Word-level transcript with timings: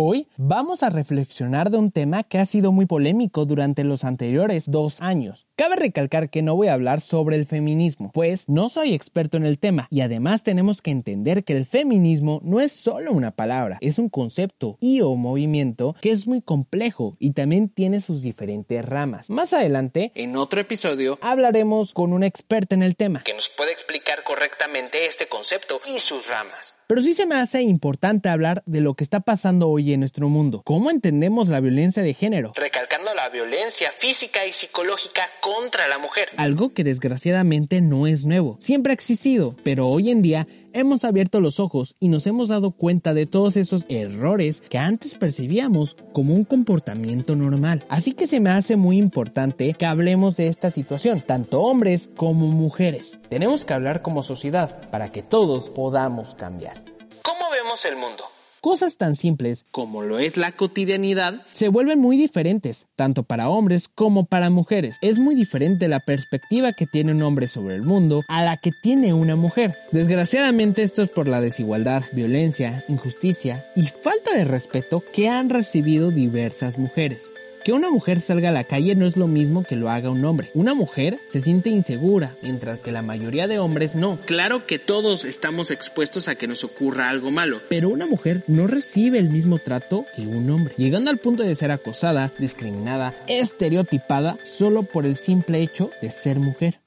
Hoy 0.00 0.28
vamos 0.36 0.84
a 0.84 0.90
reflexionar 0.90 1.72
de 1.72 1.78
un 1.78 1.90
tema 1.90 2.22
que 2.22 2.38
ha 2.38 2.46
sido 2.46 2.70
muy 2.70 2.86
polémico 2.86 3.46
durante 3.46 3.82
los 3.82 4.04
anteriores 4.04 4.70
dos 4.70 5.00
años. 5.00 5.48
Cabe 5.56 5.74
recalcar 5.74 6.30
que 6.30 6.40
no 6.40 6.54
voy 6.54 6.68
a 6.68 6.74
hablar 6.74 7.00
sobre 7.00 7.34
el 7.34 7.46
feminismo, 7.46 8.12
pues 8.14 8.48
no 8.48 8.68
soy 8.68 8.94
experto 8.94 9.38
en 9.38 9.44
el 9.44 9.58
tema 9.58 9.88
y 9.90 10.02
además 10.02 10.44
tenemos 10.44 10.82
que 10.82 10.92
entender 10.92 11.42
que 11.42 11.56
el 11.56 11.66
feminismo 11.66 12.40
no 12.44 12.60
es 12.60 12.70
solo 12.70 13.10
una 13.10 13.32
palabra, 13.32 13.78
es 13.80 13.98
un 13.98 14.08
concepto 14.08 14.76
y 14.80 15.00
o 15.00 15.16
movimiento 15.16 15.96
que 16.00 16.12
es 16.12 16.28
muy 16.28 16.42
complejo 16.42 17.16
y 17.18 17.32
también 17.32 17.68
tiene 17.68 18.00
sus 18.00 18.22
diferentes 18.22 18.84
ramas. 18.84 19.30
Más 19.30 19.52
adelante, 19.52 20.12
en 20.14 20.36
otro 20.36 20.60
episodio, 20.60 21.18
hablaremos 21.22 21.92
con 21.92 22.12
una 22.12 22.26
experta 22.26 22.76
en 22.76 22.84
el 22.84 22.94
tema 22.94 23.24
que 23.24 23.34
nos 23.34 23.48
puede 23.48 23.72
explicar 23.72 24.22
correctamente 24.22 25.06
este 25.06 25.26
concepto 25.26 25.80
y 25.92 25.98
sus 25.98 26.28
ramas. 26.28 26.77
Pero 26.88 27.02
sí 27.02 27.12
se 27.12 27.26
me 27.26 27.34
hace 27.34 27.60
importante 27.60 28.30
hablar 28.30 28.62
de 28.64 28.80
lo 28.80 28.94
que 28.94 29.04
está 29.04 29.20
pasando 29.20 29.68
hoy 29.68 29.92
en 29.92 30.00
nuestro 30.00 30.30
mundo. 30.30 30.62
¿Cómo 30.64 30.90
entendemos 30.90 31.48
la 31.48 31.60
violencia 31.60 32.02
de 32.02 32.14
género? 32.14 32.54
Recalcando 32.56 33.12
la 33.12 33.28
violencia 33.28 33.92
física 33.92 34.46
y 34.46 34.54
psicológica 34.54 35.28
contra 35.42 35.86
la 35.86 35.98
mujer. 35.98 36.30
Algo 36.38 36.72
que 36.72 36.84
desgraciadamente 36.84 37.82
no 37.82 38.06
es 38.06 38.24
nuevo. 38.24 38.56
Siempre 38.58 38.92
ha 38.92 38.94
existido, 38.94 39.54
pero 39.64 39.86
hoy 39.86 40.10
en 40.10 40.22
día 40.22 40.46
hemos 40.72 41.04
abierto 41.04 41.40
los 41.40 41.60
ojos 41.60 41.94
y 41.98 42.08
nos 42.08 42.26
hemos 42.26 42.48
dado 42.48 42.70
cuenta 42.70 43.14
de 43.14 43.26
todos 43.26 43.56
esos 43.56 43.84
errores 43.88 44.62
que 44.68 44.78
antes 44.78 45.14
percibíamos 45.14 45.96
como 46.12 46.34
un 46.34 46.44
comportamiento 46.44 47.36
normal. 47.36 47.84
Así 47.88 48.12
que 48.12 48.26
se 48.26 48.40
me 48.40 48.50
hace 48.50 48.76
muy 48.76 48.98
importante 48.98 49.74
que 49.74 49.86
hablemos 49.86 50.36
de 50.36 50.48
esta 50.48 50.70
situación, 50.70 51.22
tanto 51.26 51.62
hombres 51.62 52.10
como 52.16 52.46
mujeres. 52.48 53.18
Tenemos 53.28 53.64
que 53.64 53.74
hablar 53.74 54.02
como 54.02 54.22
sociedad 54.22 54.88
para 54.90 55.10
que 55.12 55.22
todos 55.22 55.70
podamos 55.70 56.34
cambiar. 56.34 56.84
¿Cómo 57.22 57.50
vemos 57.50 57.84
el 57.84 57.96
mundo? 57.96 58.24
Cosas 58.68 58.98
tan 58.98 59.16
simples 59.16 59.64
como 59.70 60.02
lo 60.02 60.18
es 60.18 60.36
la 60.36 60.52
cotidianidad 60.52 61.40
se 61.50 61.68
vuelven 61.68 62.00
muy 62.00 62.18
diferentes, 62.18 62.84
tanto 62.96 63.22
para 63.22 63.48
hombres 63.48 63.88
como 63.88 64.26
para 64.26 64.50
mujeres. 64.50 64.98
Es 65.00 65.18
muy 65.18 65.34
diferente 65.34 65.88
la 65.88 66.00
perspectiva 66.00 66.74
que 66.74 66.84
tiene 66.84 67.12
un 67.12 67.22
hombre 67.22 67.48
sobre 67.48 67.76
el 67.76 67.82
mundo 67.82 68.24
a 68.28 68.44
la 68.44 68.58
que 68.58 68.72
tiene 68.82 69.14
una 69.14 69.36
mujer. 69.36 69.74
Desgraciadamente 69.90 70.82
esto 70.82 71.00
es 71.00 71.08
por 71.08 71.28
la 71.28 71.40
desigualdad, 71.40 72.02
violencia, 72.12 72.84
injusticia 72.88 73.64
y 73.74 73.84
falta 73.86 74.34
de 74.36 74.44
respeto 74.44 75.02
que 75.14 75.30
han 75.30 75.48
recibido 75.48 76.10
diversas 76.10 76.76
mujeres. 76.76 77.30
Que 77.68 77.74
una 77.74 77.90
mujer 77.90 78.22
salga 78.22 78.48
a 78.48 78.52
la 78.52 78.64
calle 78.64 78.94
no 78.94 79.04
es 79.04 79.18
lo 79.18 79.26
mismo 79.26 79.62
que 79.62 79.76
lo 79.76 79.90
haga 79.90 80.08
un 80.08 80.24
hombre. 80.24 80.50
Una 80.54 80.72
mujer 80.72 81.20
se 81.28 81.42
siente 81.42 81.68
insegura, 81.68 82.34
mientras 82.40 82.78
que 82.78 82.92
la 82.92 83.02
mayoría 83.02 83.46
de 83.46 83.58
hombres 83.58 83.94
no. 83.94 84.18
Claro 84.24 84.64
que 84.64 84.78
todos 84.78 85.26
estamos 85.26 85.70
expuestos 85.70 86.28
a 86.28 86.34
que 86.34 86.46
nos 86.46 86.64
ocurra 86.64 87.10
algo 87.10 87.30
malo, 87.30 87.60
pero 87.68 87.90
una 87.90 88.06
mujer 88.06 88.42
no 88.46 88.66
recibe 88.68 89.18
el 89.18 89.28
mismo 89.28 89.58
trato 89.58 90.06
que 90.16 90.22
un 90.22 90.48
hombre, 90.48 90.72
llegando 90.78 91.10
al 91.10 91.18
punto 91.18 91.42
de 91.42 91.54
ser 91.54 91.70
acosada, 91.70 92.32
discriminada, 92.38 93.14
estereotipada 93.26 94.38
solo 94.44 94.84
por 94.84 95.04
el 95.04 95.16
simple 95.16 95.60
hecho 95.60 95.90
de 96.00 96.08
ser 96.08 96.38
mujer. 96.38 96.80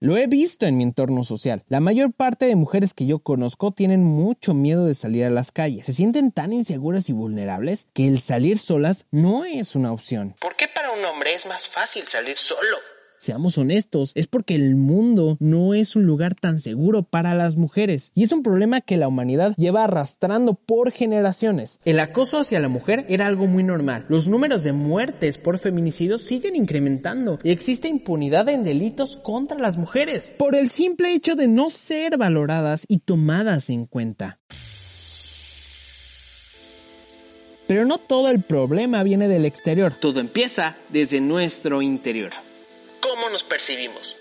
Lo 0.00 0.16
he 0.16 0.28
visto 0.28 0.64
en 0.64 0.76
mi 0.76 0.84
entorno 0.84 1.24
social. 1.24 1.64
La 1.66 1.80
mayor 1.80 2.12
parte 2.12 2.46
de 2.46 2.54
mujeres 2.54 2.94
que 2.94 3.04
yo 3.04 3.18
conozco 3.18 3.72
tienen 3.72 4.04
mucho 4.04 4.54
miedo 4.54 4.86
de 4.86 4.94
salir 4.94 5.24
a 5.24 5.30
las 5.30 5.50
calles. 5.50 5.86
Se 5.86 5.92
sienten 5.92 6.30
tan 6.30 6.52
inseguras 6.52 7.08
y 7.08 7.12
vulnerables 7.12 7.88
que 7.94 8.06
el 8.06 8.20
salir 8.20 8.60
solas 8.60 9.06
no 9.10 9.44
es 9.44 9.74
una 9.74 9.90
opción. 9.90 10.36
¿Por 10.40 10.54
qué 10.54 10.68
para 10.68 10.92
un 10.92 11.04
hombre 11.04 11.34
es 11.34 11.46
más 11.46 11.66
fácil 11.66 12.06
salir 12.06 12.38
solo? 12.38 12.76
Seamos 13.18 13.58
honestos, 13.58 14.12
es 14.14 14.28
porque 14.28 14.54
el 14.54 14.76
mundo 14.76 15.36
no 15.40 15.74
es 15.74 15.96
un 15.96 16.04
lugar 16.04 16.36
tan 16.36 16.60
seguro 16.60 17.02
para 17.02 17.34
las 17.34 17.56
mujeres 17.56 18.12
y 18.14 18.22
es 18.22 18.30
un 18.30 18.44
problema 18.44 18.80
que 18.80 18.96
la 18.96 19.08
humanidad 19.08 19.54
lleva 19.56 19.82
arrastrando 19.82 20.54
por 20.54 20.92
generaciones. 20.92 21.80
El 21.84 21.98
acoso 21.98 22.38
hacia 22.38 22.60
la 22.60 22.68
mujer 22.68 23.06
era 23.08 23.26
algo 23.26 23.48
muy 23.48 23.64
normal. 23.64 24.06
Los 24.08 24.28
números 24.28 24.62
de 24.62 24.72
muertes 24.72 25.36
por 25.36 25.58
feminicidios 25.58 26.22
siguen 26.22 26.54
incrementando 26.54 27.40
y 27.42 27.50
existe 27.50 27.88
impunidad 27.88 28.48
en 28.48 28.62
delitos 28.62 29.16
contra 29.16 29.58
las 29.58 29.76
mujeres 29.76 30.32
por 30.38 30.54
el 30.54 30.68
simple 30.68 31.12
hecho 31.12 31.34
de 31.34 31.48
no 31.48 31.70
ser 31.70 32.18
valoradas 32.18 32.84
y 32.86 33.00
tomadas 33.00 33.68
en 33.68 33.86
cuenta. 33.86 34.38
Pero 37.66 37.84
no 37.84 37.98
todo 37.98 38.30
el 38.30 38.44
problema 38.44 39.02
viene 39.02 39.26
del 39.26 39.44
exterior, 39.44 39.92
todo 40.00 40.20
empieza 40.20 40.76
desde 40.88 41.20
nuestro 41.20 41.82
interior 41.82 42.30
cómo 43.08 43.30
nos 43.30 43.42
percibimos. 43.44 44.16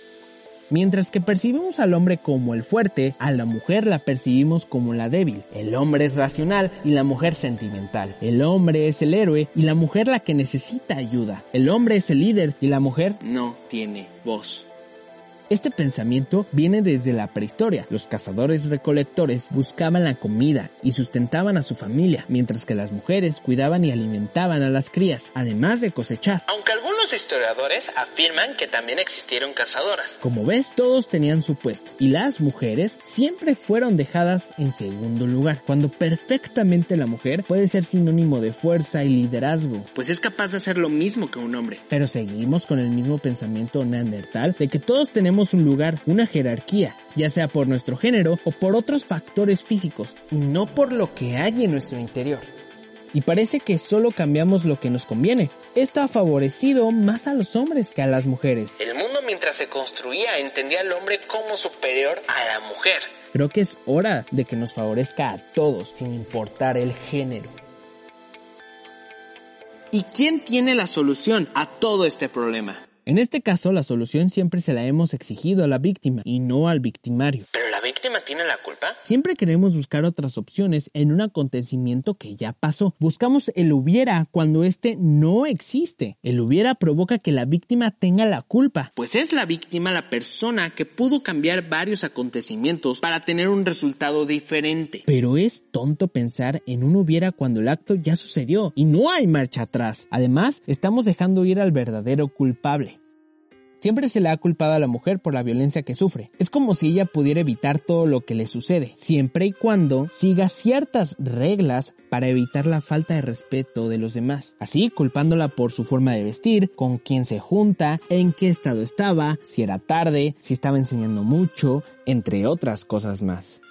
Mientras 0.69 1.11
que 1.11 1.21
percibimos 1.21 1.79
al 1.79 1.93
hombre 1.93 2.17
como 2.17 2.53
el 2.53 2.63
fuerte, 2.63 3.15
a 3.19 3.31
la 3.31 3.45
mujer 3.45 3.85
la 3.85 3.99
percibimos 3.99 4.65
como 4.65 4.93
la 4.93 5.07
débil. 5.07 5.43
El 5.53 5.75
hombre 5.75 6.05
es 6.05 6.15
racional 6.15 6.71
y 6.83 6.91
la 6.91 7.03
mujer 7.03 7.35
sentimental. 7.35 8.15
El 8.21 8.41
hombre 8.41 8.89
es 8.89 9.01
el 9.01 9.13
héroe 9.13 9.47
y 9.55 9.61
la 9.61 9.75
mujer 9.75 10.07
la 10.07 10.19
que 10.19 10.33
necesita 10.33 10.97
ayuda. 10.97 11.43
El 11.53 11.69
hombre 11.69 11.95
es 11.95 12.09
el 12.09 12.19
líder 12.19 12.53
y 12.59 12.67
la 12.67 12.81
mujer 12.81 13.13
no 13.21 13.55
tiene 13.69 14.07
voz. 14.25 14.65
Este 15.49 15.71
pensamiento 15.71 16.45
viene 16.51 16.81
desde 16.81 17.13
la 17.13 17.27
prehistoria. 17.27 17.85
Los 17.89 18.05
cazadores 18.05 18.65
recolectores 18.65 19.47
buscaban 19.49 20.03
la 20.03 20.15
comida 20.15 20.69
y 20.83 20.91
sustentaban 20.91 21.55
a 21.55 21.63
su 21.63 21.75
familia, 21.75 22.25
mientras 22.27 22.65
que 22.65 22.75
las 22.75 22.91
mujeres 22.91 23.39
cuidaban 23.39 23.85
y 23.85 23.91
alimentaban 23.91 24.61
a 24.61 24.69
las 24.69 24.89
crías, 24.89 25.31
además 25.35 25.79
de 25.79 25.91
cosechar. 25.91 26.43
Aunque 26.47 26.73
algunos 27.07 27.13
historiadores 27.13 27.89
afirman 27.95 28.55
que 28.57 28.67
también 28.67 28.99
existieron 28.99 29.53
cazadoras. 29.53 30.17
Como 30.19 30.43
ves, 30.43 30.73
todos 30.75 31.07
tenían 31.07 31.41
su 31.41 31.55
puesto 31.55 31.91
y 31.99 32.09
las 32.09 32.41
mujeres 32.41 32.99
siempre 33.01 33.55
fueron 33.55 33.95
dejadas 33.95 34.53
en 34.57 34.73
segundo 34.73 35.25
lugar, 35.25 35.61
cuando 35.65 35.89
perfectamente 35.89 36.97
la 36.97 37.05
mujer 37.05 37.43
puede 37.43 37.69
ser 37.69 37.85
sinónimo 37.85 38.41
de 38.41 38.51
fuerza 38.51 39.05
y 39.05 39.09
liderazgo, 39.09 39.85
pues 39.93 40.09
es 40.09 40.19
capaz 40.19 40.51
de 40.51 40.57
hacer 40.57 40.77
lo 40.77 40.89
mismo 40.89 41.31
que 41.31 41.39
un 41.39 41.55
hombre. 41.55 41.79
Pero 41.89 42.07
seguimos 42.07 42.67
con 42.67 42.79
el 42.79 42.89
mismo 42.89 43.19
pensamiento 43.19 43.85
neandertal 43.85 44.55
de 44.59 44.67
que 44.67 44.79
todos 44.79 45.11
tenemos 45.11 45.53
un 45.53 45.63
lugar, 45.63 46.01
una 46.07 46.27
jerarquía, 46.27 46.97
ya 47.15 47.29
sea 47.29 47.47
por 47.47 47.67
nuestro 47.67 47.95
género 47.95 48.37
o 48.43 48.51
por 48.51 48.75
otros 48.75 49.05
factores 49.05 49.63
físicos, 49.63 50.17
y 50.29 50.35
no 50.35 50.65
por 50.65 50.91
lo 50.91 51.13
que 51.15 51.37
hay 51.37 51.63
en 51.63 51.71
nuestro 51.71 51.99
interior. 51.99 52.56
Y 53.13 53.21
parece 53.21 53.59
que 53.59 53.77
solo 53.77 54.11
cambiamos 54.11 54.65
lo 54.65 54.79
que 54.79 54.89
nos 54.89 55.05
conviene. 55.05 55.49
Esto 55.75 56.01
ha 56.01 56.07
favorecido 56.07 56.91
más 56.91 57.27
a 57.27 57.33
los 57.33 57.55
hombres 57.55 57.91
que 57.91 58.01
a 58.01 58.07
las 58.07 58.25
mujeres. 58.25 58.75
El 58.79 58.95
mundo 58.95 59.19
mientras 59.25 59.55
se 59.55 59.67
construía 59.67 60.39
entendía 60.39 60.81
al 60.81 60.91
hombre 60.91 61.19
como 61.27 61.57
superior 61.57 62.21
a 62.27 62.45
la 62.45 62.67
mujer. 62.67 63.01
Creo 63.33 63.49
que 63.49 63.61
es 63.61 63.77
hora 63.85 64.25
de 64.31 64.45
que 64.45 64.55
nos 64.55 64.73
favorezca 64.73 65.31
a 65.31 65.37
todos, 65.37 65.89
sin 65.89 66.13
importar 66.13 66.77
el 66.77 66.93
género. 66.93 67.49
¿Y 69.91 70.03
quién 70.03 70.43
tiene 70.43 70.75
la 70.75 70.87
solución 70.87 71.47
a 71.53 71.65
todo 71.65 72.05
este 72.05 72.29
problema? 72.29 72.87
En 73.05 73.17
este 73.17 73.41
caso, 73.41 73.71
la 73.71 73.83
solución 73.83 74.29
siempre 74.29 74.59
se 74.59 74.73
la 74.73 74.83
hemos 74.83 75.13
exigido 75.13 75.63
a 75.63 75.67
la 75.67 75.77
víctima 75.77 76.21
y 76.25 76.39
no 76.39 76.67
al 76.67 76.81
victimario. 76.81 77.45
¿Pero 77.53 77.69
la 77.69 77.79
víctima 77.79 78.16
tiene 78.27 78.43
la 78.43 78.61
culpa? 78.61 78.89
Siempre 79.03 79.35
queremos 79.35 79.75
buscar 79.75 80.03
otras 80.03 80.37
opciones 80.37 80.91
en 80.93 81.13
un 81.13 81.21
acontecimiento 81.21 82.15
que 82.15 82.35
ya 82.35 82.51
pasó. 82.51 82.93
Buscamos 82.99 83.51
el 83.55 83.71
hubiera 83.71 84.27
cuando 84.29 84.65
este 84.65 84.97
no 84.99 85.45
existe. 85.45 86.17
El 86.21 86.41
hubiera 86.41 86.75
provoca 86.75 87.19
que 87.19 87.31
la 87.31 87.45
víctima 87.45 87.91
tenga 87.91 88.25
la 88.25 88.41
culpa, 88.41 88.91
pues 88.95 89.15
es 89.15 89.31
la 89.31 89.45
víctima 89.45 89.93
la 89.93 90.09
persona 90.09 90.69
que 90.71 90.85
pudo 90.85 91.23
cambiar 91.23 91.69
varios 91.69 92.03
acontecimientos 92.03 92.99
para 92.99 93.21
tener 93.21 93.47
un 93.47 93.65
resultado 93.65 94.25
diferente. 94.25 95.03
Pero 95.05 95.37
es 95.37 95.63
tonto 95.71 96.09
pensar 96.09 96.61
en 96.67 96.83
un 96.83 96.97
hubiera 96.97 97.31
cuando 97.31 97.61
el 97.61 97.69
acto 97.69 97.95
ya 97.95 98.17
sucedió 98.17 98.73
y 98.75 98.83
no 98.83 99.09
hay 99.09 99.25
marcha 99.25 99.63
atrás. 99.63 100.07
Además, 100.11 100.61
estamos 100.67 101.05
dejando 101.05 101.45
ir 101.45 101.61
al 101.61 101.71
verdadero 101.71 102.27
culpable. 102.27 102.99
Siempre 103.79 104.09
se 104.09 104.21
le 104.21 104.29
ha 104.29 104.37
culpado 104.37 104.73
a 104.73 104.79
la 104.79 104.87
mujer 104.87 105.19
por 105.19 105.33
la 105.33 105.43
violencia 105.43 105.83
que 105.83 105.95
sufre. 105.95 106.31
Es 106.39 106.49
como 106.49 106.73
si 106.73 106.87
ella 106.89 107.05
pudiera 107.05 107.41
evitar 107.41 107.79
todo 107.79 108.05
lo 108.05 108.21
que 108.21 108.35
le 108.35 108.47
sucede, 108.47 108.91
siempre 108.95 109.45
y 109.45 109.51
cuando 109.51 110.07
siga 110.11 110.49
ciertas 110.49 111.15
reglas 111.19 111.93
para 112.09 112.27
evitar 112.27 112.65
la 112.65 112.81
falta 112.81 113.15
de 113.15 113.21
respeto 113.21 113.89
de 113.89 113.97
los 113.97 114.13
demás. 114.13 114.55
Así, 114.59 114.89
culpándola 114.89 115.49
por 115.49 115.71
su 115.71 115.83
forma 115.83 116.13
de 116.13 116.23
vestir, 116.23 116.71
con 116.75 116.97
quién 116.97 117.25
se 117.25 117.39
junta, 117.39 117.99
en 118.09 118.33
qué 118.33 118.47
estado 118.47 118.81
estaba, 118.81 119.37
si 119.45 119.61
era 119.61 119.79
tarde, 119.79 120.35
si 120.39 120.53
estaba 120.53 120.77
enseñando 120.77 121.23
mucho, 121.23 121.83
entre 122.05 122.47
otras 122.47 122.85
cosas 122.85 123.21
más 123.21 123.61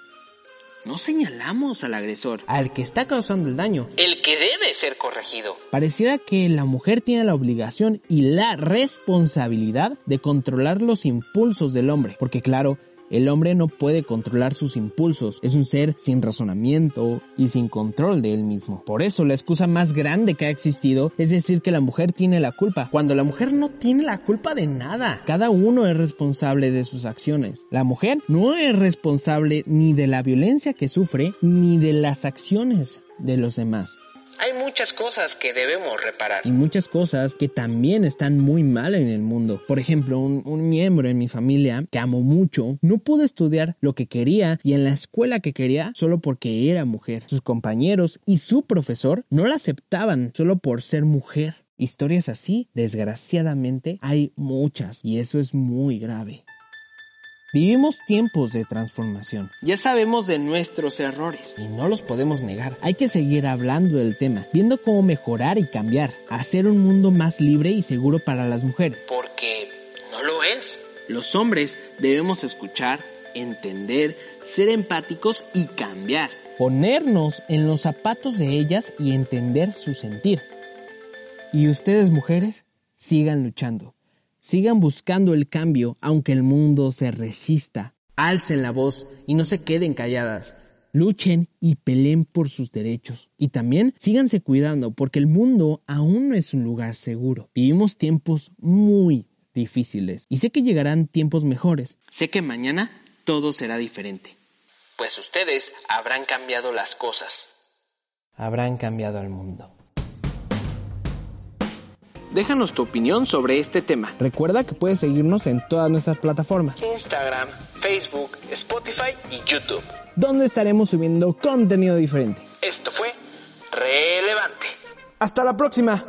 no 0.86 0.96
señalamos 0.96 1.82
al 1.82 1.94
agresor, 1.94 2.42
al 2.46 2.72
que 2.72 2.80
está 2.80 3.06
causando 3.06 3.48
el 3.48 3.56
daño, 3.56 3.88
el 3.96 4.22
que 4.22 4.36
debe 4.36 4.72
ser 4.72 4.96
corregido. 4.96 5.56
Pareciera 5.70 6.16
que 6.18 6.48
la 6.48 6.64
mujer 6.64 7.00
tiene 7.00 7.24
la 7.24 7.34
obligación 7.34 8.00
y 8.08 8.22
la 8.22 8.54
responsabilidad 8.54 9.98
de 10.06 10.20
controlar 10.20 10.80
los 10.80 11.04
impulsos 11.04 11.74
del 11.74 11.90
hombre, 11.90 12.16
porque 12.20 12.40
claro, 12.40 12.78
el 13.10 13.28
hombre 13.28 13.54
no 13.54 13.68
puede 13.68 14.02
controlar 14.02 14.54
sus 14.54 14.76
impulsos, 14.76 15.38
es 15.42 15.54
un 15.54 15.64
ser 15.64 15.94
sin 15.98 16.22
razonamiento 16.22 17.20
y 17.36 17.48
sin 17.48 17.68
control 17.68 18.22
de 18.22 18.34
él 18.34 18.44
mismo. 18.44 18.82
Por 18.84 19.02
eso 19.02 19.24
la 19.24 19.34
excusa 19.34 19.66
más 19.66 19.92
grande 19.92 20.34
que 20.34 20.46
ha 20.46 20.50
existido 20.50 21.12
es 21.18 21.30
decir 21.30 21.62
que 21.62 21.70
la 21.70 21.80
mujer 21.80 22.12
tiene 22.12 22.40
la 22.40 22.52
culpa, 22.52 22.88
cuando 22.90 23.14
la 23.14 23.24
mujer 23.24 23.52
no 23.52 23.68
tiene 23.68 24.02
la 24.02 24.18
culpa 24.18 24.54
de 24.54 24.66
nada. 24.66 25.22
Cada 25.26 25.50
uno 25.50 25.86
es 25.86 25.96
responsable 25.96 26.70
de 26.70 26.84
sus 26.84 27.04
acciones. 27.04 27.66
La 27.70 27.84
mujer 27.84 28.18
no 28.28 28.54
es 28.54 28.76
responsable 28.78 29.62
ni 29.66 29.92
de 29.92 30.06
la 30.06 30.22
violencia 30.22 30.72
que 30.72 30.88
sufre 30.88 31.34
ni 31.40 31.78
de 31.78 31.92
las 31.92 32.24
acciones 32.24 33.00
de 33.18 33.36
los 33.36 33.56
demás. 33.56 33.98
Hay 34.38 34.52
muchas 34.52 34.92
cosas 34.92 35.36
que 35.36 35.52
debemos 35.52 36.02
reparar. 36.02 36.42
Y 36.44 36.52
muchas 36.52 36.88
cosas 36.88 37.34
que 37.34 37.48
también 37.48 38.04
están 38.04 38.38
muy 38.38 38.62
mal 38.62 38.94
en 38.94 39.08
el 39.08 39.20
mundo. 39.20 39.62
Por 39.66 39.78
ejemplo, 39.78 40.18
un, 40.18 40.66
miembro 40.68 41.08
en 41.08 41.18
mi 41.18 41.28
familia 41.28 41.84
que 41.90 41.98
amo 41.98 42.22
mucho 42.22 42.78
no 42.82 42.98
pudo 42.98 43.24
estudiar 43.24 43.76
lo 43.80 43.94
que 43.94 44.06
quería 44.06 44.58
y 44.62 44.72
en 44.72 44.84
la 44.84 44.90
escuela 44.90 45.40
que 45.40 45.52
quería 45.52 45.92
solo 45.94 46.18
porque 46.18 46.70
era 46.70 46.84
mujer. 46.84 47.22
Sus 47.26 47.40
compañeros 47.40 48.20
y 48.26 48.38
su 48.38 48.62
profesor 48.62 49.24
no 49.30 49.46
la 49.46 49.56
aceptaban 49.56 50.32
solo 50.34 50.58
por 50.58 50.82
ser 50.82 51.04
mujer. 51.04 51.66
Historias 51.78 52.30
así, 52.30 52.68
desgraciadamente, 52.72 53.98
hay 54.00 54.32
muchas 54.34 55.00
y 55.04 55.18
eso 55.18 55.38
es 55.38 55.52
muy 55.52 55.98
grave. 55.98 56.45
Vivimos 57.58 58.02
tiempos 58.04 58.52
de 58.52 58.66
transformación. 58.66 59.50
Ya 59.62 59.78
sabemos 59.78 60.26
de 60.26 60.38
nuestros 60.38 61.00
errores 61.00 61.54
y 61.56 61.68
no 61.68 61.88
los 61.88 62.02
podemos 62.02 62.42
negar. 62.42 62.76
Hay 62.82 62.92
que 62.92 63.08
seguir 63.08 63.46
hablando 63.46 63.96
del 63.96 64.18
tema, 64.18 64.46
viendo 64.52 64.76
cómo 64.76 65.00
mejorar 65.00 65.56
y 65.56 65.66
cambiar, 65.66 66.12
hacer 66.28 66.66
un 66.66 66.76
mundo 66.76 67.10
más 67.10 67.40
libre 67.40 67.70
y 67.70 67.82
seguro 67.82 68.18
para 68.18 68.46
las 68.46 68.62
mujeres. 68.62 69.06
Porque 69.08 69.70
no 70.12 70.22
lo 70.22 70.42
es. 70.42 70.78
Los 71.08 71.34
hombres 71.34 71.78
debemos 71.98 72.44
escuchar, 72.44 73.02
entender, 73.34 74.18
ser 74.42 74.68
empáticos 74.68 75.42
y 75.54 75.64
cambiar. 75.64 76.28
Ponernos 76.58 77.42
en 77.48 77.66
los 77.66 77.80
zapatos 77.80 78.36
de 78.36 78.48
ellas 78.48 78.92
y 78.98 79.14
entender 79.14 79.72
su 79.72 79.94
sentir. 79.94 80.42
Y 81.54 81.70
ustedes 81.70 82.10
mujeres, 82.10 82.66
sigan 82.96 83.44
luchando. 83.44 83.95
Sigan 84.46 84.78
buscando 84.78 85.34
el 85.34 85.48
cambio 85.48 85.96
aunque 86.00 86.30
el 86.30 86.44
mundo 86.44 86.92
se 86.92 87.10
resista. 87.10 87.96
Alcen 88.14 88.62
la 88.62 88.70
voz 88.70 89.08
y 89.26 89.34
no 89.34 89.44
se 89.44 89.64
queden 89.64 89.92
calladas. 89.92 90.54
Luchen 90.92 91.48
y 91.58 91.74
peleen 91.74 92.24
por 92.24 92.48
sus 92.48 92.70
derechos. 92.70 93.28
Y 93.36 93.48
también 93.48 93.92
síganse 93.98 94.40
cuidando 94.40 94.92
porque 94.92 95.18
el 95.18 95.26
mundo 95.26 95.82
aún 95.88 96.28
no 96.28 96.36
es 96.36 96.54
un 96.54 96.62
lugar 96.62 96.94
seguro. 96.94 97.50
Vivimos 97.56 97.96
tiempos 97.96 98.52
muy 98.58 99.26
difíciles 99.52 100.26
y 100.28 100.36
sé 100.36 100.50
que 100.50 100.62
llegarán 100.62 101.08
tiempos 101.08 101.44
mejores. 101.44 101.98
Sé 102.12 102.30
que 102.30 102.40
mañana 102.40 103.02
todo 103.24 103.52
será 103.52 103.78
diferente. 103.78 104.36
Pues 104.96 105.18
ustedes 105.18 105.72
habrán 105.88 106.24
cambiado 106.24 106.70
las 106.70 106.94
cosas. 106.94 107.46
Habrán 108.32 108.76
cambiado 108.76 109.20
el 109.20 109.28
mundo. 109.28 109.76
Déjanos 112.36 112.74
tu 112.74 112.82
opinión 112.82 113.24
sobre 113.24 113.58
este 113.58 113.80
tema. 113.80 114.12
Recuerda 114.20 114.62
que 114.62 114.74
puedes 114.74 115.00
seguirnos 115.00 115.46
en 115.46 115.66
todas 115.70 115.90
nuestras 115.90 116.18
plataformas. 116.18 116.76
Instagram, 116.82 117.48
Facebook, 117.80 118.36
Spotify 118.50 119.16
y 119.30 119.40
YouTube. 119.50 119.82
Donde 120.16 120.44
estaremos 120.44 120.90
subiendo 120.90 121.32
contenido 121.32 121.96
diferente. 121.96 122.42
Esto 122.60 122.90
fue 122.90 123.14
Relevante. 123.72 124.66
Hasta 125.18 125.44
la 125.44 125.56
próxima. 125.56 126.04